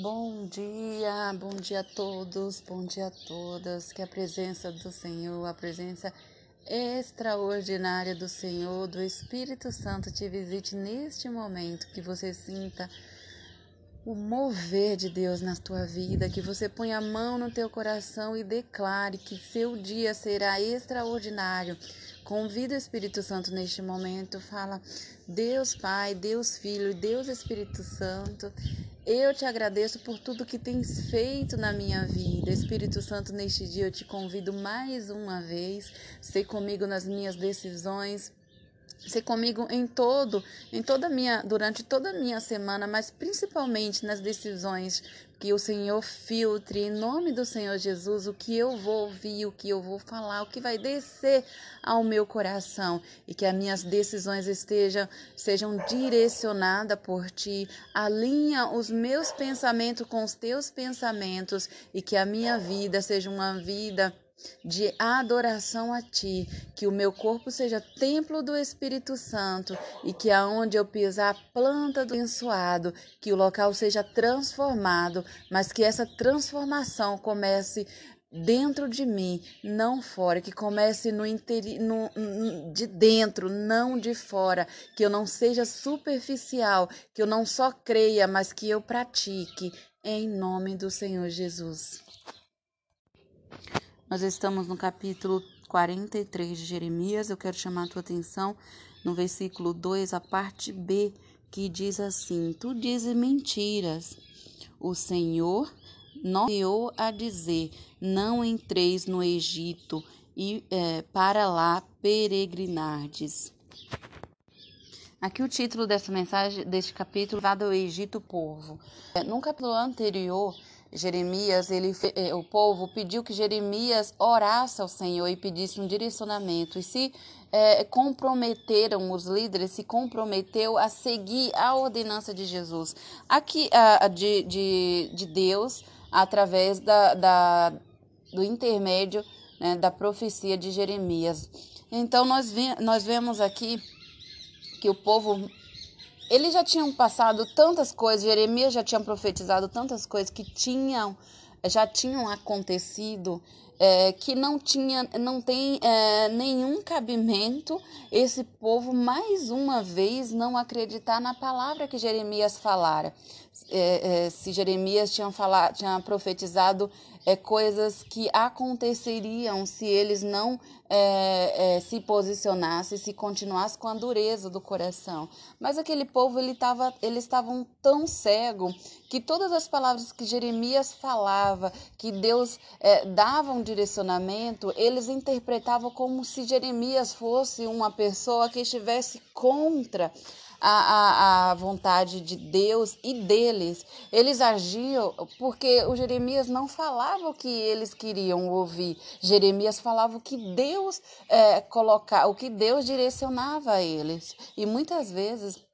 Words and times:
Bom 0.00 0.46
dia, 0.46 1.32
bom 1.40 1.50
dia 1.56 1.80
a 1.80 1.82
todos, 1.82 2.60
bom 2.60 2.86
dia 2.86 3.08
a 3.08 3.10
todas. 3.10 3.90
Que 3.90 4.00
a 4.00 4.06
presença 4.06 4.70
do 4.70 4.92
Senhor, 4.92 5.44
a 5.44 5.52
presença 5.52 6.12
extraordinária 6.64 8.14
do 8.14 8.28
Senhor, 8.28 8.86
do 8.86 9.02
Espírito 9.02 9.72
Santo 9.72 10.12
te 10.12 10.28
visite 10.28 10.76
neste 10.76 11.28
momento, 11.28 11.88
que 11.88 12.00
você 12.00 12.32
sinta 12.32 12.88
o 14.06 14.14
mover 14.14 14.96
de 14.96 15.10
Deus 15.10 15.40
na 15.40 15.56
tua 15.56 15.84
vida, 15.84 16.30
que 16.30 16.40
você 16.40 16.68
ponha 16.68 16.98
a 16.98 17.00
mão 17.00 17.36
no 17.36 17.50
teu 17.50 17.68
coração 17.68 18.36
e 18.36 18.44
declare 18.44 19.18
que 19.18 19.36
seu 19.36 19.76
dia 19.76 20.14
será 20.14 20.60
extraordinário. 20.60 21.76
Convida 22.22 22.76
o 22.76 22.78
Espírito 22.78 23.20
Santo 23.20 23.50
neste 23.50 23.82
momento, 23.82 24.38
fala: 24.38 24.80
Deus 25.26 25.74
Pai, 25.74 26.14
Deus 26.14 26.56
Filho, 26.56 26.94
Deus 26.94 27.26
Espírito 27.26 27.82
Santo, 27.82 28.52
eu 29.08 29.32
te 29.32 29.46
agradeço 29.46 30.00
por 30.00 30.18
tudo 30.18 30.44
que 30.44 30.58
tens 30.58 31.08
feito 31.08 31.56
na 31.56 31.72
minha 31.72 32.04
vida. 32.04 32.50
Espírito 32.50 33.00
Santo, 33.00 33.32
neste 33.32 33.66
dia 33.66 33.86
eu 33.86 33.90
te 33.90 34.04
convido 34.04 34.52
mais 34.52 35.08
uma 35.08 35.40
vez, 35.40 35.90
ser 36.20 36.44
comigo 36.44 36.86
nas 36.86 37.06
minhas 37.06 37.34
decisões, 37.34 38.30
ser 39.06 39.22
comigo 39.22 39.66
em 39.70 39.86
todo, 39.86 40.42
em 40.72 40.82
toda 40.82 41.08
minha, 41.08 41.42
durante 41.42 41.82
toda 41.82 42.10
a 42.10 42.12
minha 42.12 42.40
semana, 42.40 42.86
mas 42.86 43.10
principalmente 43.10 44.04
nas 44.04 44.20
decisões 44.20 45.02
que 45.38 45.52
o 45.52 45.58
Senhor 45.58 46.02
filtre 46.02 46.80
em 46.80 46.90
nome 46.90 47.30
do 47.30 47.44
Senhor 47.44 47.78
Jesus 47.78 48.26
o 48.26 48.34
que 48.34 48.56
eu 48.56 48.76
vou 48.76 49.02
ouvir, 49.02 49.46
o 49.46 49.52
que 49.52 49.68
eu 49.68 49.80
vou 49.80 49.98
falar, 49.98 50.42
o 50.42 50.46
que 50.46 50.60
vai 50.60 50.76
descer 50.76 51.44
ao 51.80 52.02
meu 52.02 52.26
coração 52.26 53.00
e 53.26 53.32
que 53.34 53.46
as 53.46 53.54
minhas 53.54 53.84
decisões 53.84 54.48
estejam 54.48 55.08
sejam 55.36 55.76
direcionadas 55.88 56.98
por 57.00 57.30
ti. 57.30 57.68
Alinha 57.94 58.68
os 58.68 58.90
meus 58.90 59.30
pensamentos 59.30 60.06
com 60.08 60.24
os 60.24 60.34
teus 60.34 60.70
pensamentos 60.70 61.68
e 61.94 62.02
que 62.02 62.16
a 62.16 62.26
minha 62.26 62.58
vida 62.58 63.00
seja 63.00 63.30
uma 63.30 63.54
vida 63.58 64.12
de 64.64 64.94
adoração 64.98 65.92
a 65.92 66.02
ti, 66.02 66.46
que 66.76 66.86
o 66.86 66.92
meu 66.92 67.10
corpo 67.10 67.50
seja 67.50 67.80
templo 67.98 68.42
do 68.42 68.56
Espírito 68.56 69.16
Santo 69.16 69.76
e 70.04 70.12
que 70.12 70.30
aonde 70.30 70.76
eu 70.76 70.84
pisar 70.84 71.34
a 71.34 71.52
planta 71.52 72.04
do 72.04 72.18
abençoado, 72.18 72.92
que 73.20 73.32
o 73.32 73.36
local 73.36 73.72
seja 73.72 74.02
transformado, 74.02 75.24
mas 75.50 75.72
que 75.72 75.84
essa 75.84 76.04
transformação 76.04 77.16
comece 77.16 77.86
dentro 78.30 78.88
de 78.88 79.06
mim, 79.06 79.42
não 79.64 80.02
fora, 80.02 80.40
que 80.40 80.52
comece 80.52 81.10
no, 81.10 81.24
interi 81.24 81.78
no, 81.78 82.10
de 82.72 82.86
dentro, 82.86 83.48
não 83.48 83.98
de 83.98 84.14
fora, 84.14 84.66
que 84.96 85.04
eu 85.04 85.08
não 85.08 85.24
seja 85.24 85.64
superficial, 85.64 86.88
que 87.14 87.22
eu 87.22 87.26
não 87.26 87.46
só 87.46 87.72
creia, 87.72 88.26
mas 88.26 88.52
que 88.52 88.68
eu 88.68 88.82
pratique. 88.82 89.72
Em 90.04 90.28
nome 90.28 90.76
do 90.76 90.90
Senhor 90.90 91.28
Jesus. 91.28 92.02
Nós 94.10 94.22
estamos 94.22 94.66
no 94.66 94.74
capítulo 94.74 95.42
43 95.68 96.56
de 96.56 96.64
Jeremias. 96.64 97.28
Eu 97.28 97.36
quero 97.36 97.54
chamar 97.54 97.84
a 97.84 97.88
tua 97.88 98.00
atenção 98.00 98.56
no 99.04 99.12
versículo 99.12 99.74
2, 99.74 100.14
a 100.14 100.20
parte 100.20 100.72
B, 100.72 101.12
que 101.50 101.68
diz 101.68 102.00
assim: 102.00 102.54
Tu 102.58 102.74
dizes 102.74 103.14
mentiras. 103.14 104.16
O 104.80 104.94
Senhor 104.94 105.70
não 106.24 106.46
a 106.96 107.10
dizer: 107.10 107.70
Não 108.00 108.42
entreis 108.42 109.04
no 109.04 109.22
Egito 109.22 110.02
e 110.34 110.64
é, 110.70 111.02
para 111.12 111.46
lá 111.46 111.82
peregrinardes. 112.00 113.52
Aqui 115.20 115.42
o 115.42 115.48
título 115.48 115.86
dessa 115.86 116.10
mensagem, 116.10 116.64
deste 116.64 116.94
capítulo, 116.94 117.42
dado 117.42 117.66
ao 117.66 117.74
Egito 117.74 118.22
Povo. 118.22 118.80
É, 119.14 119.22
no 119.22 119.38
capítulo 119.40 119.74
anterior, 119.74 120.56
Jeremias, 120.92 121.70
ele, 121.70 121.94
eh, 122.14 122.34
o 122.34 122.42
povo 122.42 122.88
pediu 122.88 123.22
que 123.22 123.32
Jeremias 123.32 124.14
orasse 124.18 124.80
ao 124.80 124.88
Senhor 124.88 125.28
e 125.28 125.36
pedisse 125.36 125.80
um 125.80 125.86
direcionamento. 125.86 126.78
E 126.78 126.82
se 126.82 127.12
é, 127.52 127.84
comprometeram, 127.84 129.10
os 129.10 129.24
líderes 129.24 129.70
se 129.72 129.84
comprometeu 129.84 130.78
a 130.78 130.88
seguir 130.88 131.50
a 131.54 131.74
ordenança 131.74 132.32
de 132.32 132.44
Jesus, 132.44 132.94
aqui 133.28 133.68
a, 133.72 134.08
de, 134.08 134.42
de, 134.42 135.10
de 135.14 135.26
Deus, 135.26 135.84
através 136.10 136.78
da, 136.78 137.14
da 137.14 137.72
do 138.32 138.42
intermédio 138.42 139.24
né, 139.58 139.76
da 139.76 139.90
profecia 139.90 140.56
de 140.56 140.70
Jeremias. 140.70 141.48
Então 141.90 142.24
nós, 142.24 142.52
vi, 142.52 142.68
nós 142.80 143.04
vemos 143.04 143.40
aqui 143.40 143.82
que 144.80 144.88
o 144.88 144.94
povo 144.94 145.50
eles 146.30 146.52
já 146.52 146.62
tinham 146.62 146.92
passado 146.92 147.46
tantas 147.54 147.92
coisas, 147.92 148.24
Jeremias 148.24 148.72
já 148.72 148.84
tinha 148.84 149.00
profetizado 149.00 149.68
tantas 149.68 150.04
coisas 150.04 150.30
que 150.30 150.44
tinham, 150.44 151.16
já 151.64 151.86
tinham 151.86 152.28
acontecido, 152.28 153.42
é, 153.78 154.12
que 154.12 154.34
não 154.34 154.58
tinha, 154.58 155.08
não 155.18 155.40
tem 155.40 155.78
é, 155.80 156.28
nenhum 156.28 156.82
cabimento 156.82 157.80
esse 158.10 158.42
povo 158.42 158.92
mais 158.92 159.50
uma 159.50 159.82
vez 159.82 160.32
não 160.32 160.56
acreditar 160.56 161.20
na 161.20 161.32
palavra 161.32 161.86
que 161.86 161.96
Jeremias 161.96 162.58
falara. 162.58 163.14
É, 163.70 164.26
é 164.26 164.30
se 164.30 164.52
Jeremias 164.52 165.12
tinha, 165.12 165.30
falado, 165.30 165.74
tinha 165.76 166.00
profetizado 166.00 166.90
é, 167.28 167.36
coisas 167.36 168.02
que 168.02 168.30
aconteceriam 168.32 169.66
se 169.66 169.84
eles 169.84 170.22
não 170.22 170.58
é, 170.88 171.76
é, 171.76 171.80
se 171.80 172.00
posicionassem, 172.00 172.96
se 172.96 173.12
continuassem 173.12 173.78
com 173.78 173.86
a 173.86 173.92
dureza 173.92 174.48
do 174.48 174.62
coração. 174.62 175.28
Mas 175.60 175.76
aquele 175.76 176.06
povo, 176.06 176.38
ele 176.38 176.54
tava, 176.54 176.94
eles 177.02 177.24
estavam 177.24 177.66
tão 177.82 178.06
cego 178.06 178.74
que 179.10 179.20
todas 179.20 179.52
as 179.52 179.68
palavras 179.68 180.10
que 180.10 180.24
Jeremias 180.24 180.94
falava, 180.94 181.70
que 181.98 182.10
Deus 182.10 182.58
é, 182.80 183.04
dava 183.04 183.52
um 183.52 183.62
direcionamento, 183.62 184.72
eles 184.74 185.10
interpretavam 185.10 185.90
como 185.90 186.24
se 186.24 186.44
Jeremias 186.44 187.12
fosse 187.12 187.66
uma 187.66 187.90
pessoa 187.90 188.48
que 188.48 188.60
estivesse 188.60 189.20
contra 189.34 190.10
a, 190.60 190.70
a, 190.70 191.50
a 191.50 191.54
vontade 191.54 192.20
de 192.20 192.36
Deus 192.36 192.98
e 193.02 193.14
deles. 193.22 193.84
Eles 194.12 194.40
agiam 194.40 195.14
porque 195.38 195.84
o 195.84 195.96
Jeremias 195.96 196.48
não 196.48 196.66
falava 196.66 197.28
o 197.28 197.34
que 197.34 197.48
eles 197.48 197.94
queriam 197.94 198.48
ouvir. 198.48 198.96
Jeremias 199.20 199.78
falava 199.80 200.16
o 200.16 200.20
que 200.20 200.36
Deus 200.54 201.00
é, 201.28 201.60
colocar, 201.60 202.26
o 202.26 202.34
que 202.34 202.50
Deus 202.50 202.84
direcionava 202.84 203.72
a 203.72 203.82
eles. 203.82 204.34
E 204.56 204.66
muitas 204.66 205.10
vezes 205.10 205.67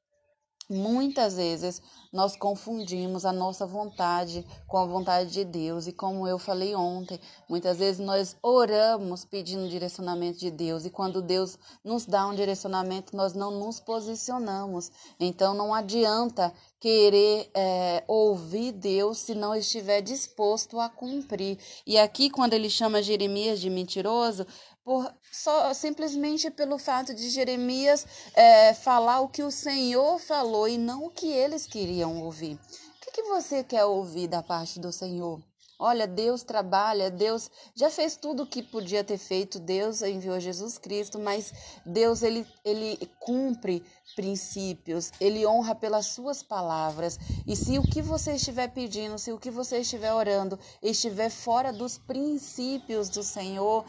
Muitas 0.68 1.36
vezes 1.36 1.82
nós 2.12 2.36
confundimos 2.36 3.26
a 3.26 3.32
nossa 3.32 3.66
vontade 3.66 4.46
com 4.66 4.78
a 4.78 4.86
vontade 4.86 5.30
de 5.30 5.44
Deus, 5.44 5.86
e 5.86 5.92
como 5.92 6.28
eu 6.28 6.38
falei 6.38 6.74
ontem, 6.74 7.20
muitas 7.48 7.78
vezes 7.78 7.98
nós 7.98 8.36
oramos 8.40 9.24
pedindo 9.24 9.68
direcionamento 9.68 10.38
de 10.38 10.50
Deus, 10.50 10.86
e 10.86 10.90
quando 10.90 11.20
Deus 11.20 11.58
nos 11.84 12.06
dá 12.06 12.26
um 12.26 12.34
direcionamento, 12.34 13.16
nós 13.16 13.34
não 13.34 13.50
nos 13.50 13.80
posicionamos. 13.80 14.90
Então 15.18 15.54
não 15.54 15.74
adianta 15.74 16.54
querer 16.78 17.50
é, 17.54 18.04
ouvir 18.06 18.70
Deus 18.72 19.18
se 19.18 19.34
não 19.34 19.54
estiver 19.54 20.00
disposto 20.00 20.78
a 20.78 20.88
cumprir. 20.88 21.58
E 21.86 21.98
aqui, 21.98 22.30
quando 22.30 22.52
ele 22.52 22.70
chama 22.70 23.02
Jeremias 23.02 23.58
de 23.58 23.70
mentiroso, 23.70 24.46
por 24.84 25.12
só 25.32 25.72
simplesmente 25.72 26.50
pelo 26.50 26.78
fato 26.78 27.14
de 27.14 27.30
Jeremias 27.30 28.06
é, 28.34 28.74
falar 28.74 29.20
o 29.20 29.28
que 29.28 29.42
o 29.42 29.50
Senhor 29.50 30.18
falou 30.18 30.68
e 30.68 30.76
não 30.76 31.06
o 31.06 31.10
que 31.10 31.26
eles 31.26 31.66
queriam 31.66 32.22
ouvir. 32.22 32.54
O 32.54 33.00
que, 33.00 33.10
que 33.10 33.22
você 33.22 33.64
quer 33.64 33.84
ouvir 33.84 34.28
da 34.28 34.42
parte 34.42 34.78
do 34.78 34.92
Senhor? 34.92 35.40
Olha, 35.76 36.06
Deus 36.06 36.44
trabalha, 36.44 37.10
Deus 37.10 37.50
já 37.74 37.90
fez 37.90 38.16
tudo 38.16 38.44
o 38.44 38.46
que 38.46 38.62
podia 38.62 39.02
ter 39.02 39.18
feito, 39.18 39.58
Deus 39.58 40.02
enviou 40.02 40.38
Jesus 40.38 40.78
Cristo, 40.78 41.18
mas 41.18 41.52
Deus 41.84 42.22
ele, 42.22 42.46
ele 42.64 42.96
cumpre 43.18 43.82
princípios, 44.14 45.10
ele 45.20 45.44
honra 45.44 45.74
pelas 45.74 46.06
suas 46.06 46.44
palavras. 46.44 47.18
E 47.44 47.56
se 47.56 47.76
o 47.76 47.82
que 47.82 48.00
você 48.00 48.34
estiver 48.34 48.68
pedindo, 48.68 49.18
se 49.18 49.32
o 49.32 49.38
que 49.38 49.50
você 49.50 49.78
estiver 49.78 50.14
orando 50.14 50.58
estiver 50.80 51.28
fora 51.28 51.72
dos 51.72 51.98
princípios 51.98 53.08
do 53.08 53.24
Senhor, 53.24 53.84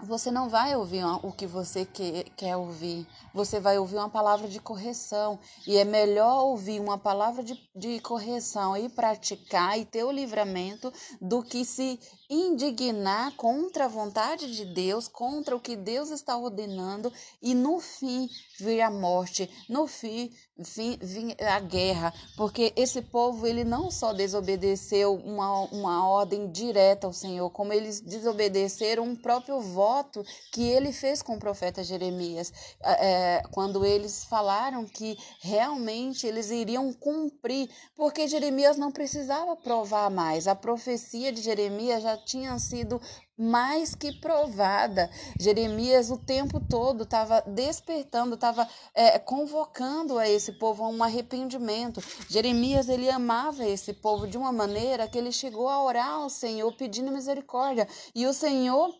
você 0.00 0.30
não 0.30 0.48
vai 0.48 0.76
ouvir 0.76 1.04
o 1.22 1.32
que 1.32 1.46
você 1.46 1.84
quer 1.84 2.56
ouvir, 2.56 3.06
você 3.34 3.58
vai 3.58 3.78
ouvir 3.78 3.96
uma 3.96 4.08
palavra 4.08 4.48
de 4.48 4.60
correção. 4.60 5.38
E 5.66 5.76
é 5.76 5.84
melhor 5.84 6.44
ouvir 6.44 6.80
uma 6.80 6.98
palavra 6.98 7.42
de, 7.42 7.58
de 7.74 8.00
correção 8.00 8.76
e 8.76 8.88
praticar 8.88 9.78
e 9.78 9.84
ter 9.84 10.04
o 10.04 10.12
livramento 10.12 10.92
do 11.20 11.42
que 11.42 11.64
se 11.64 11.98
indignar 12.30 13.34
contra 13.36 13.86
a 13.86 13.88
vontade 13.88 14.54
de 14.54 14.66
Deus, 14.66 15.08
contra 15.08 15.56
o 15.56 15.60
que 15.60 15.74
Deus 15.74 16.10
está 16.10 16.36
ordenando, 16.36 17.10
e 17.40 17.54
no 17.54 17.80
fim 17.80 18.28
vir 18.58 18.82
a 18.82 18.90
morte, 18.90 19.48
no 19.68 19.86
fim 19.86 20.30
vir, 20.58 21.36
a 21.40 21.60
guerra, 21.60 22.12
porque 22.36 22.72
esse 22.76 23.00
povo 23.00 23.46
ele 23.46 23.64
não 23.64 23.90
só 23.90 24.12
desobedeceu 24.12 25.14
uma, 25.14 25.62
uma 25.70 26.06
ordem 26.06 26.50
direta 26.50 27.06
ao 27.06 27.12
Senhor, 27.12 27.48
como 27.50 27.72
eles 27.72 28.00
desobedeceram 28.00 29.04
um 29.04 29.16
próprio 29.16 29.60
voto 29.60 30.22
que 30.52 30.62
ele 30.62 30.92
fez 30.92 31.22
com 31.22 31.36
o 31.36 31.38
profeta 31.40 31.82
Jeremias, 31.82 32.52
é, 32.82 33.42
quando 33.52 33.84
eles 33.86 34.24
falaram 34.24 34.84
que 34.84 35.16
realmente 35.40 36.26
eles 36.26 36.50
iriam 36.50 36.92
cumprir, 36.92 37.70
porque 37.96 38.28
Jeremias 38.28 38.76
não 38.76 38.92
precisava 38.92 39.56
provar 39.56 40.10
mais, 40.10 40.46
a 40.46 40.54
profecia 40.54 41.32
de 41.32 41.40
Jeremias 41.40 42.02
já 42.02 42.17
tinha 42.24 42.58
sido 42.58 43.00
mais 43.36 43.94
que 43.94 44.12
provada. 44.20 45.08
Jeremias 45.38 46.10
o 46.10 46.18
tempo 46.18 46.60
todo 46.60 47.04
estava 47.04 47.40
despertando, 47.42 48.34
estava 48.34 48.68
é, 48.94 49.18
convocando 49.18 50.18
a 50.18 50.28
esse 50.28 50.52
povo 50.58 50.84
a 50.84 50.88
um 50.88 51.02
arrependimento. 51.02 52.02
Jeremias 52.28 52.88
ele 52.88 53.08
amava 53.08 53.64
esse 53.64 53.92
povo 53.92 54.26
de 54.26 54.36
uma 54.36 54.52
maneira 54.52 55.06
que 55.06 55.16
ele 55.16 55.32
chegou 55.32 55.68
a 55.68 55.82
orar 55.82 56.10
ao 56.10 56.28
Senhor 56.28 56.70
pedindo 56.76 57.12
misericórdia 57.12 57.86
e 58.14 58.26
o 58.26 58.32
Senhor 58.32 58.92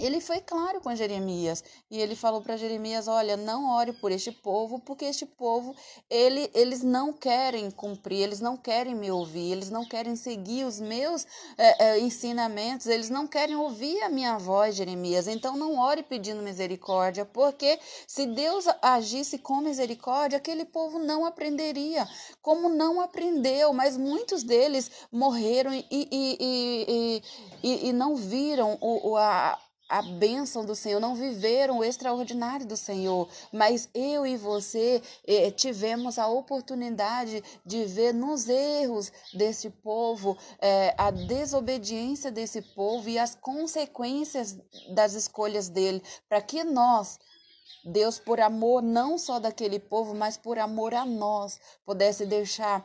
ele 0.00 0.20
foi 0.20 0.40
claro 0.40 0.80
com 0.80 0.94
Jeremias 0.94 1.62
e 1.88 2.00
ele 2.00 2.16
falou 2.16 2.42
para 2.42 2.56
Jeremias: 2.56 3.06
Olha, 3.06 3.36
não 3.36 3.70
ore 3.70 3.92
por 3.92 4.10
este 4.10 4.32
povo, 4.32 4.80
porque 4.80 5.04
este 5.04 5.24
povo 5.24 5.74
ele, 6.10 6.50
eles 6.52 6.82
não 6.82 7.12
querem 7.12 7.70
cumprir, 7.70 8.22
eles 8.22 8.40
não 8.40 8.56
querem 8.56 8.94
me 8.94 9.10
ouvir, 9.10 9.52
eles 9.52 9.70
não 9.70 9.84
querem 9.84 10.16
seguir 10.16 10.64
os 10.64 10.80
meus 10.80 11.24
é, 11.56 11.84
é, 11.84 12.00
ensinamentos, 12.00 12.86
eles 12.86 13.08
não 13.08 13.28
querem 13.28 13.54
ouvir 13.54 14.02
a 14.02 14.08
minha 14.08 14.36
voz, 14.36 14.74
Jeremias. 14.74 15.28
Então 15.28 15.56
não 15.56 15.78
ore 15.78 16.02
pedindo 16.02 16.42
misericórdia, 16.42 17.24
porque 17.24 17.78
se 18.06 18.26
Deus 18.26 18.64
agisse 18.82 19.38
com 19.38 19.60
misericórdia, 19.60 20.38
aquele 20.38 20.64
povo 20.64 20.98
não 20.98 21.24
aprenderia, 21.24 22.06
como 22.42 22.68
não 22.68 23.00
aprendeu, 23.00 23.72
mas 23.72 23.96
muitos 23.96 24.42
deles 24.42 24.90
morreram 25.12 25.72
e, 25.72 25.86
e, 25.88 26.08
e, 26.10 27.22
e, 27.62 27.88
e 27.88 27.92
não 27.92 28.16
viram 28.16 28.76
o, 28.80 29.16
a 29.16 29.56
a 29.94 30.02
bênção 30.02 30.64
do 30.64 30.74
Senhor, 30.74 30.98
não 30.98 31.14
viveram 31.14 31.78
o 31.78 31.84
extraordinário 31.84 32.66
do 32.66 32.76
Senhor, 32.76 33.28
mas 33.52 33.88
eu 33.94 34.26
e 34.26 34.36
você 34.36 35.00
eh, 35.24 35.52
tivemos 35.52 36.18
a 36.18 36.26
oportunidade 36.26 37.40
de 37.64 37.84
ver 37.84 38.12
nos 38.12 38.48
erros 38.48 39.12
desse 39.32 39.70
povo 39.70 40.36
eh, 40.60 40.92
a 40.98 41.12
desobediência 41.12 42.32
desse 42.32 42.60
povo 42.60 43.08
e 43.08 43.20
as 43.20 43.36
consequências 43.36 44.58
das 44.92 45.14
escolhas 45.14 45.68
dele, 45.68 46.02
para 46.28 46.42
que 46.42 46.64
nós 46.64 47.16
Deus, 47.84 48.18
por 48.18 48.40
amor 48.40 48.82
não 48.82 49.16
só 49.16 49.38
daquele 49.38 49.78
povo, 49.78 50.12
mas 50.12 50.36
por 50.36 50.58
amor 50.58 50.92
a 50.92 51.04
nós, 51.04 51.60
pudesse 51.84 52.26
deixar 52.26 52.84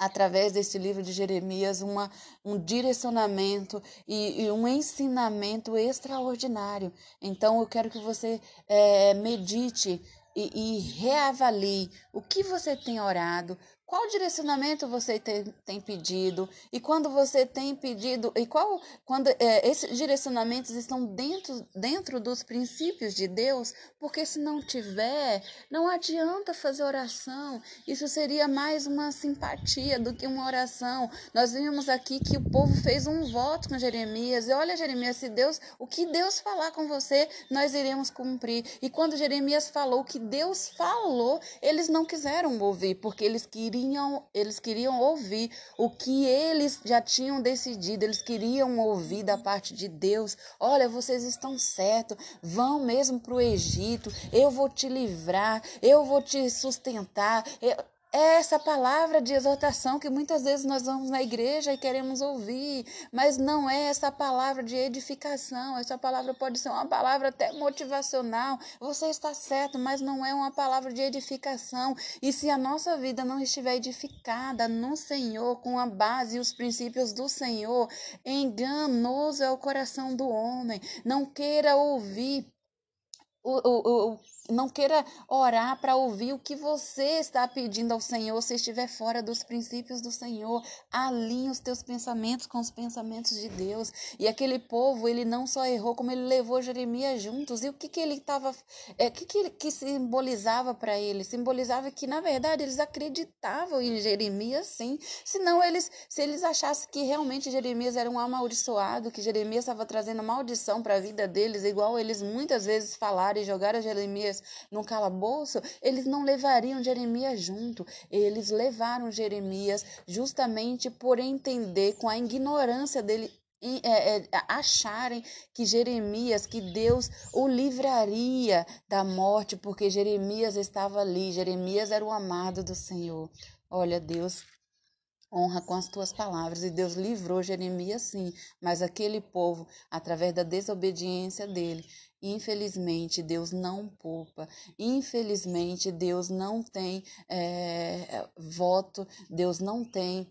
através 0.00 0.52
desse 0.52 0.78
livro 0.78 1.02
de 1.02 1.12
Jeremias, 1.12 1.82
uma, 1.82 2.10
um 2.42 2.58
direcionamento 2.58 3.82
e, 4.08 4.44
e 4.44 4.50
um 4.50 4.66
ensinamento 4.66 5.76
extraordinário. 5.76 6.90
Então, 7.20 7.60
eu 7.60 7.66
quero 7.66 7.90
que 7.90 7.98
você 7.98 8.40
é, 8.66 9.12
medite 9.12 10.02
e, 10.34 10.78
e 10.78 10.78
reavalie 10.98 11.90
o 12.14 12.22
que 12.22 12.42
você 12.42 12.74
tem 12.74 12.98
orado, 12.98 13.58
qual 13.90 14.06
direcionamento 14.06 14.86
você 14.86 15.18
tem, 15.18 15.42
tem, 15.66 15.80
pedido? 15.80 16.48
E 16.72 16.78
quando 16.78 17.10
você 17.10 17.44
tem 17.44 17.74
pedido, 17.74 18.32
e 18.36 18.46
qual 18.46 18.80
quando 19.04 19.26
é, 19.26 19.68
esses 19.68 19.98
direcionamentos 19.98 20.70
estão 20.70 21.04
dentro, 21.04 21.66
dentro 21.74 22.20
dos 22.20 22.44
princípios 22.44 23.16
de 23.16 23.26
Deus? 23.26 23.74
Porque 23.98 24.24
se 24.24 24.38
não 24.38 24.62
tiver, 24.62 25.42
não 25.68 25.88
adianta 25.88 26.54
fazer 26.54 26.84
oração. 26.84 27.60
Isso 27.84 28.06
seria 28.06 28.46
mais 28.46 28.86
uma 28.86 29.10
simpatia 29.10 29.98
do 29.98 30.14
que 30.14 30.24
uma 30.24 30.46
oração. 30.46 31.10
Nós 31.34 31.52
vimos 31.52 31.88
aqui 31.88 32.20
que 32.20 32.36
o 32.36 32.48
povo 32.48 32.72
fez 32.84 33.08
um 33.08 33.24
voto 33.32 33.68
com 33.68 33.76
Jeremias. 33.76 34.46
E 34.46 34.52
olha, 34.52 34.76
Jeremias, 34.76 35.16
se 35.16 35.28
Deus, 35.28 35.60
o 35.80 35.86
que 35.88 36.06
Deus 36.06 36.38
falar 36.38 36.70
com 36.70 36.86
você, 36.86 37.28
nós 37.50 37.74
iremos 37.74 38.08
cumprir. 38.08 38.64
E 38.80 38.88
quando 38.88 39.16
Jeremias 39.16 39.68
falou 39.68 40.02
o 40.02 40.04
que 40.04 40.20
Deus 40.20 40.68
falou, 40.68 41.40
eles 41.60 41.88
não 41.88 42.04
quiseram 42.04 42.56
ouvir, 42.60 42.94
porque 42.94 43.24
eles 43.24 43.44
queriam 43.44 43.79
queriam, 43.80 44.22
eles 44.34 44.58
queriam 44.58 45.00
ouvir 45.00 45.50
o 45.78 45.88
que 45.88 46.26
eles 46.26 46.80
já 46.84 47.00
tinham 47.00 47.40
decidido, 47.40 48.04
eles 48.04 48.20
queriam 48.20 48.78
ouvir 48.78 49.22
da 49.22 49.38
parte 49.38 49.74
de 49.74 49.88
Deus. 49.88 50.36
Olha, 50.58 50.88
vocês 50.88 51.24
estão 51.24 51.58
certos, 51.58 52.16
vão 52.42 52.80
mesmo 52.80 53.18
para 53.18 53.34
o 53.34 53.40
Egito, 53.40 54.12
eu 54.32 54.50
vou 54.50 54.68
te 54.68 54.88
livrar, 54.88 55.62
eu 55.80 56.04
vou 56.04 56.20
te 56.20 56.50
sustentar. 56.50 57.44
Eu, 57.62 57.76
é 58.12 58.38
essa 58.38 58.58
palavra 58.58 59.20
de 59.20 59.32
exortação 59.32 59.98
que 59.98 60.10
muitas 60.10 60.42
vezes 60.42 60.66
nós 60.66 60.82
vamos 60.82 61.10
na 61.10 61.22
igreja 61.22 61.72
e 61.72 61.78
queremos 61.78 62.20
ouvir, 62.20 62.84
mas 63.12 63.38
não 63.38 63.70
é 63.70 63.82
essa 63.84 64.10
palavra 64.10 64.62
de 64.62 64.74
edificação. 64.74 65.78
Essa 65.78 65.96
palavra 65.96 66.34
pode 66.34 66.58
ser 66.58 66.70
uma 66.70 66.86
palavra 66.86 67.28
até 67.28 67.52
motivacional. 67.52 68.58
Você 68.80 69.06
está 69.06 69.32
certo, 69.32 69.78
mas 69.78 70.00
não 70.00 70.26
é 70.26 70.34
uma 70.34 70.50
palavra 70.50 70.92
de 70.92 71.00
edificação. 71.00 71.94
E 72.20 72.32
se 72.32 72.50
a 72.50 72.58
nossa 72.58 72.96
vida 72.96 73.24
não 73.24 73.38
estiver 73.38 73.76
edificada 73.76 74.66
no 74.66 74.96
Senhor, 74.96 75.60
com 75.60 75.78
a 75.78 75.86
base 75.86 76.36
e 76.36 76.40
os 76.40 76.52
princípios 76.52 77.12
do 77.12 77.28
Senhor, 77.28 77.88
enganoso 78.24 79.44
é 79.44 79.50
o 79.50 79.58
coração 79.58 80.16
do 80.16 80.28
homem. 80.28 80.80
Não 81.04 81.24
queira 81.24 81.76
ouvir 81.76 82.46
o, 83.42 83.68
o, 83.68 84.12
o, 84.12 84.18
não 84.50 84.68
queira 84.68 85.04
orar 85.28 85.80
para 85.80 85.96
ouvir 85.96 86.32
o 86.32 86.38
que 86.38 86.56
você 86.56 87.18
está 87.18 87.46
pedindo 87.46 87.92
ao 87.92 88.00
Senhor 88.00 88.40
se 88.42 88.54
estiver 88.54 88.88
fora 88.88 89.22
dos 89.22 89.42
princípios 89.42 90.00
do 90.00 90.10
Senhor. 90.10 90.62
Alinhe 90.90 91.50
os 91.50 91.58
teus 91.58 91.82
pensamentos 91.82 92.46
com 92.46 92.58
os 92.58 92.70
pensamentos 92.70 93.38
de 93.38 93.48
Deus. 93.48 93.92
E 94.18 94.26
aquele 94.26 94.58
povo, 94.58 95.08
ele 95.08 95.24
não 95.24 95.46
só 95.46 95.64
errou, 95.66 95.94
como 95.94 96.10
ele 96.10 96.26
levou 96.26 96.60
Jeremias 96.62 97.22
juntos. 97.22 97.62
E 97.62 97.68
o 97.68 97.72
que, 97.72 97.88
que 97.88 98.00
ele 98.00 98.14
estava. 98.14 98.54
É, 98.98 99.08
o 99.08 99.10
que, 99.10 99.24
que, 99.24 99.50
que 99.50 99.70
simbolizava 99.70 100.74
para 100.74 100.98
ele? 100.98 101.24
Simbolizava 101.24 101.90
que, 101.90 102.06
na 102.06 102.20
verdade, 102.20 102.62
eles 102.62 102.78
acreditavam 102.78 103.80
em 103.80 104.00
Jeremias, 104.00 104.66
sim. 104.66 104.98
Senão, 105.24 105.62
eles, 105.62 105.90
se 106.08 106.22
eles 106.22 106.42
achassem 106.42 106.88
que 106.90 107.02
realmente 107.02 107.50
Jeremias 107.50 107.96
era 107.96 108.10
um 108.10 108.18
amaldiçoado, 108.18 109.10
que 109.10 109.22
Jeremias 109.22 109.64
estava 109.64 109.86
trazendo 109.86 110.22
maldição 110.22 110.82
para 110.82 110.96
a 110.96 111.00
vida 111.00 111.26
deles, 111.26 111.64
igual 111.64 111.98
eles 111.98 112.22
muitas 112.22 112.64
vezes 112.64 112.96
falaram 112.96 113.40
e 113.40 113.44
jogaram 113.44 113.80
Jeremias 113.80 114.39
no 114.70 114.84
calabouço, 114.84 115.60
eles 115.82 116.04
não 116.06 116.24
levariam 116.24 116.82
Jeremias 116.82 117.40
junto. 117.40 117.86
Eles 118.10 118.50
levaram 118.50 119.10
Jeremias 119.10 119.84
justamente 120.06 120.90
por 120.90 121.18
entender 121.18 121.94
com 121.94 122.08
a 122.08 122.18
ignorância 122.18 123.02
dele 123.02 123.30
é, 123.62 124.16
é, 124.16 124.28
acharem 124.48 125.22
que 125.52 125.66
Jeremias, 125.66 126.46
que 126.46 126.60
Deus 126.62 127.10
o 127.32 127.46
livraria 127.46 128.66
da 128.88 129.04
morte, 129.04 129.54
porque 129.54 129.90
Jeremias 129.90 130.56
estava 130.56 131.00
ali, 131.00 131.30
Jeremias 131.30 131.90
era 131.90 132.02
o 132.04 132.10
amado 132.10 132.64
do 132.64 132.74
Senhor. 132.74 133.30
Olha, 133.68 134.00
Deus 134.00 134.44
honra 135.32 135.60
com 135.60 135.74
as 135.74 135.88
tuas 135.88 136.12
palavras. 136.12 136.62
E 136.62 136.70
Deus 136.70 136.94
livrou 136.94 137.42
Jeremias, 137.42 138.02
sim, 138.02 138.32
mas 138.60 138.82
aquele 138.82 139.20
povo, 139.20 139.66
através 139.90 140.32
da 140.32 140.42
desobediência 140.42 141.46
dele, 141.46 141.84
Infelizmente, 142.22 143.22
Deus 143.22 143.50
não 143.50 143.88
poupa. 143.88 144.46
Infelizmente, 144.78 145.90
Deus 145.90 146.28
não 146.28 146.62
tem 146.62 147.02
é, 147.28 148.28
voto, 148.36 149.08
Deus 149.30 149.58
não 149.58 149.82
tem 149.84 150.30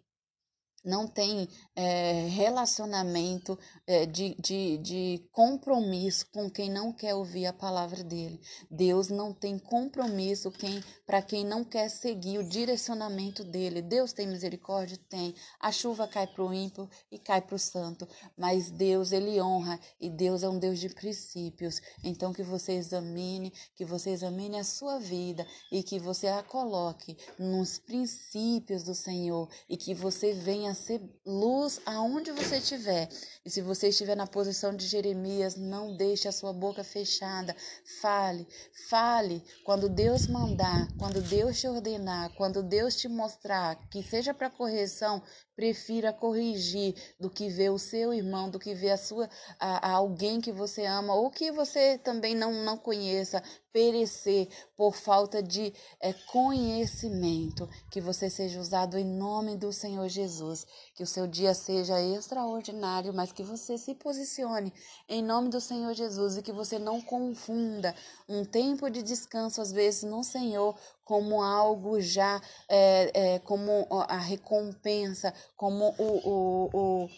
não 0.84 1.08
tem 1.08 1.48
é, 1.76 2.28
relacionamento 2.30 3.58
é, 3.86 4.06
de, 4.06 4.36
de, 4.40 4.78
de 4.78 5.30
compromisso 5.32 6.26
com 6.32 6.50
quem 6.50 6.70
não 6.70 6.94
quer 6.94 7.16
ouvir 7.16 7.46
a 7.46 7.54
palavra 7.54 8.04
dele. 8.04 8.40
Deus 8.70 9.10
não 9.10 9.34
tem 9.34 9.58
compromisso 9.58 10.52
quem, 10.52 10.84
para 11.06 11.22
quem 11.22 11.46
não 11.46 11.64
quer 11.64 11.90
seguir 11.90 12.38
o 12.38 12.48
direcionamento 12.48 13.44
dele. 13.44 13.82
Deus 13.82 14.14
tem 14.14 14.28
misericórdia? 14.28 14.98
Tem. 15.10 15.36
A 15.60 15.72
chuva 15.72 16.08
cai 16.08 16.28
para 16.28 16.44
o 16.44 16.54
ímpio 16.54 16.90
e 17.12 17.18
cai 17.18 17.42
para 17.42 17.56
o 17.56 17.60
santo. 17.60 18.08
Mas 18.38 18.72
Deus, 18.72 19.12
ele 19.12 19.42
honra 19.42 19.80
e 20.00 20.10
Deus 20.10 20.44
é 20.44 20.50
um 20.50 20.60
Deus 20.60 20.80
de 20.80 20.90
princípios. 20.90 21.82
Então, 22.04 22.34
que 22.34 22.44
você 22.44 22.74
examine, 22.74 23.54
que 23.76 23.86
você 23.86 24.12
examine 24.12 24.58
a 24.58 24.64
sua 24.64 25.00
vida 25.00 25.46
e 25.72 25.84
que 25.84 26.00
você 26.00 26.28
a 26.28 26.44
coloque 26.44 27.18
nos 27.38 27.78
princípios 27.78 28.84
do 28.84 28.96
Senhor 28.96 29.50
e 29.68 29.78
que 29.78 29.94
você 29.94 30.34
venha 30.34 30.69
venha 30.70 30.76
ser 30.76 31.02
luz 31.26 31.82
aonde 31.86 32.32
você 32.32 32.58
estiver. 32.58 33.10
E 33.46 33.50
se 33.50 33.62
você 33.62 33.90
estiver 33.90 34.16
na 34.16 34.28
posição 34.28 34.76
de 34.76 34.88
Jeremias, 34.88 35.56
não 35.56 35.96
deixe 35.96 36.28
a 36.28 36.32
sua 36.32 36.54
boca 36.54 36.84
fechada. 36.84 37.56
Fale, 38.02 38.48
fale. 38.90 39.44
Quando 39.66 39.90
Deus 39.90 40.28
mandar, 40.28 40.88
quando 40.98 41.22
Deus 41.22 41.60
te 41.60 41.68
ordenar, 41.68 42.34
quando 42.36 42.62
Deus 42.62 42.96
te 42.96 43.08
mostrar 43.08 43.76
que 43.90 44.04
seja 44.04 44.34
para 44.34 44.50
correção, 44.50 45.22
prefira 45.60 46.14
corrigir 46.14 46.96
do 47.20 47.30
que 47.30 47.50
ver 47.50 47.70
o 47.70 47.78
seu 47.78 48.14
irmão, 48.14 48.50
do 48.50 48.58
que 48.58 48.74
ver 48.74 48.92
a 48.92 48.98
sua 48.98 49.30
a, 49.60 49.90
a 49.90 49.92
alguém 49.92 50.40
que 50.40 50.54
você 50.54 50.86
ama 50.86 51.14
ou 51.14 51.30
que 51.30 51.52
você 51.52 51.98
também 51.98 52.34
não, 52.34 52.64
não 52.64 52.78
conheça 52.78 53.44
perecer 53.74 54.48
por 54.76 54.96
falta 54.96 55.44
de 55.44 55.74
é, 56.00 56.14
conhecimento. 56.32 57.70
Que 57.92 58.02
você 58.02 58.30
seja 58.30 58.60
usado 58.60 58.98
em 58.98 59.06
nome 59.06 59.58
do 59.58 59.72
Senhor 59.72 60.08
Jesus. 60.08 60.66
Que 60.96 61.04
o 61.04 61.08
seu 61.08 61.28
dia 61.28 61.54
seja 61.54 62.02
extraordinário, 62.02 63.14
mas 63.14 63.32
que 63.32 63.44
você 63.44 63.78
se 63.78 63.94
posicione 63.96 64.74
em 65.08 65.22
nome 65.22 65.50
do 65.50 65.62
Senhor 65.62 65.94
Jesus 65.94 66.38
e 66.38 66.42
que 66.42 66.52
você 66.52 66.80
não 66.80 67.02
confunda 67.02 67.94
um 68.28 68.44
tempo 68.44 68.90
de 68.90 69.04
descanso, 69.04 69.62
às 69.62 69.72
vezes, 69.72 70.04
no 70.04 70.24
Senhor, 70.24 70.76
como 71.10 71.42
algo 71.42 72.00
já, 72.00 72.40
é, 72.70 73.12
é, 73.16 73.40
como 73.40 73.88
a 74.08 74.20
recompensa, 74.20 75.34
como 75.58 75.96
o, 75.98 76.30
o, 76.30 76.70
o 76.72 77.10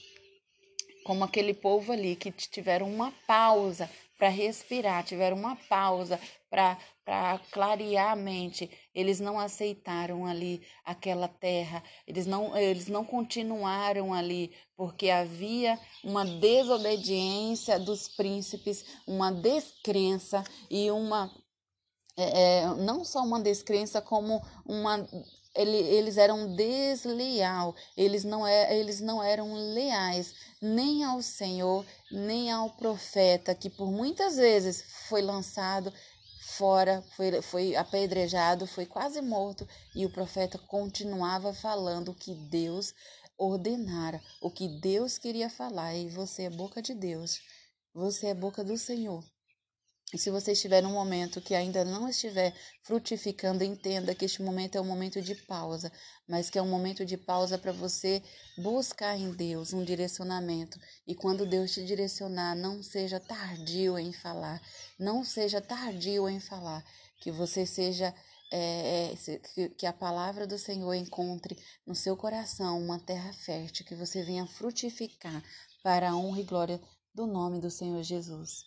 como 1.03 1.25
aquele 1.25 1.53
povo 1.53 1.91
ali 1.91 2.15
que 2.15 2.31
tiveram 2.31 2.89
uma 2.89 3.11
pausa 3.27 3.89
para 4.17 4.29
respirar, 4.29 5.03
tiveram 5.03 5.35
uma 5.35 5.57
pausa 5.67 6.17
para 6.49 6.77
clarear 7.51 8.13
a 8.13 8.15
mente. 8.15 8.71
Eles 8.95 9.19
não 9.19 9.37
aceitaram 9.37 10.25
ali 10.25 10.61
aquela 10.85 11.27
terra, 11.27 11.83
eles 12.07 12.25
não, 12.25 12.55
eles 12.55 12.87
não 12.87 13.03
continuaram 13.03 14.13
ali, 14.13 14.53
porque 14.77 15.09
havia 15.09 15.77
uma 16.01 16.23
desobediência 16.23 17.77
dos 17.77 18.07
príncipes, 18.07 18.85
uma 19.05 19.33
descrença 19.33 20.45
e 20.69 20.89
uma. 20.91 21.29
É, 22.21 22.61
é 22.61 22.67
não 22.75 23.03
só 23.03 23.23
uma 23.23 23.39
descrença, 23.39 24.01
como 24.01 24.41
uma 24.65 25.07
ele, 25.55 25.77
eles 25.77 26.17
eram 26.17 26.55
desleal, 26.55 27.75
eles 27.95 28.23
não, 28.23 28.47
é, 28.47 28.77
eles 28.77 29.01
não 29.01 29.21
eram 29.21 29.53
leais 29.73 30.33
nem 30.61 31.03
ao 31.03 31.21
Senhor, 31.21 31.85
nem 32.09 32.51
ao 32.51 32.69
profeta, 32.69 33.53
que 33.53 33.69
por 33.69 33.91
muitas 33.91 34.37
vezes 34.37 34.83
foi 35.09 35.21
lançado 35.21 35.93
fora, 36.41 37.03
foi, 37.15 37.41
foi 37.41 37.75
apedrejado, 37.75 38.67
foi 38.67 38.85
quase 38.85 39.21
morto, 39.21 39.67
e 39.95 40.05
o 40.05 40.11
profeta 40.11 40.57
continuava 40.57 41.53
falando 41.53 42.09
o 42.09 42.15
que 42.15 42.33
Deus 42.33 42.93
ordenara, 43.37 44.21
o 44.41 44.49
que 44.49 44.67
Deus 44.67 45.17
queria 45.17 45.49
falar, 45.49 45.95
e 45.95 46.09
você 46.09 46.43
é 46.43 46.49
boca 46.49 46.81
de 46.81 46.93
Deus, 46.93 47.39
você 47.93 48.27
é 48.27 48.33
boca 48.33 48.63
do 48.63 48.77
Senhor. 48.77 49.23
E 50.13 50.17
se 50.17 50.29
você 50.29 50.51
estiver 50.51 50.83
num 50.83 50.91
momento 50.91 51.39
que 51.39 51.55
ainda 51.55 51.85
não 51.85 52.09
estiver 52.09 52.53
frutificando, 52.83 53.63
entenda 53.63 54.13
que 54.13 54.25
este 54.25 54.41
momento 54.41 54.77
é 54.77 54.81
um 54.81 54.85
momento 54.85 55.21
de 55.21 55.35
pausa, 55.35 55.91
mas 56.27 56.49
que 56.49 56.59
é 56.59 56.61
um 56.61 56.69
momento 56.69 57.05
de 57.05 57.15
pausa 57.15 57.57
para 57.57 57.71
você 57.71 58.21
buscar 58.57 59.17
em 59.17 59.31
Deus 59.31 59.71
um 59.71 59.83
direcionamento. 59.83 60.77
E 61.07 61.15
quando 61.15 61.45
Deus 61.45 61.71
te 61.71 61.85
direcionar, 61.85 62.55
não 62.55 62.83
seja 62.83 63.21
tardio 63.21 63.97
em 63.97 64.11
falar, 64.11 64.61
não 64.99 65.23
seja 65.23 65.61
tardio 65.61 66.27
em 66.27 66.41
falar, 66.41 66.83
que 67.21 67.31
você 67.31 67.65
seja 67.65 68.13
é, 68.51 69.13
é 69.13 69.67
que 69.77 69.85
a 69.85 69.93
palavra 69.93 70.45
do 70.45 70.57
Senhor 70.57 70.93
encontre 70.93 71.57
no 71.87 71.95
seu 71.95 72.17
coração 72.17 72.77
uma 72.81 72.99
terra 72.99 73.31
fértil, 73.31 73.85
que 73.85 73.95
você 73.95 74.23
venha 74.23 74.45
frutificar 74.45 75.41
para 75.81 76.09
a 76.09 76.17
honra 76.17 76.41
e 76.41 76.43
glória 76.43 76.81
do 77.15 77.25
nome 77.25 77.61
do 77.61 77.71
Senhor 77.71 78.03
Jesus. 78.03 78.65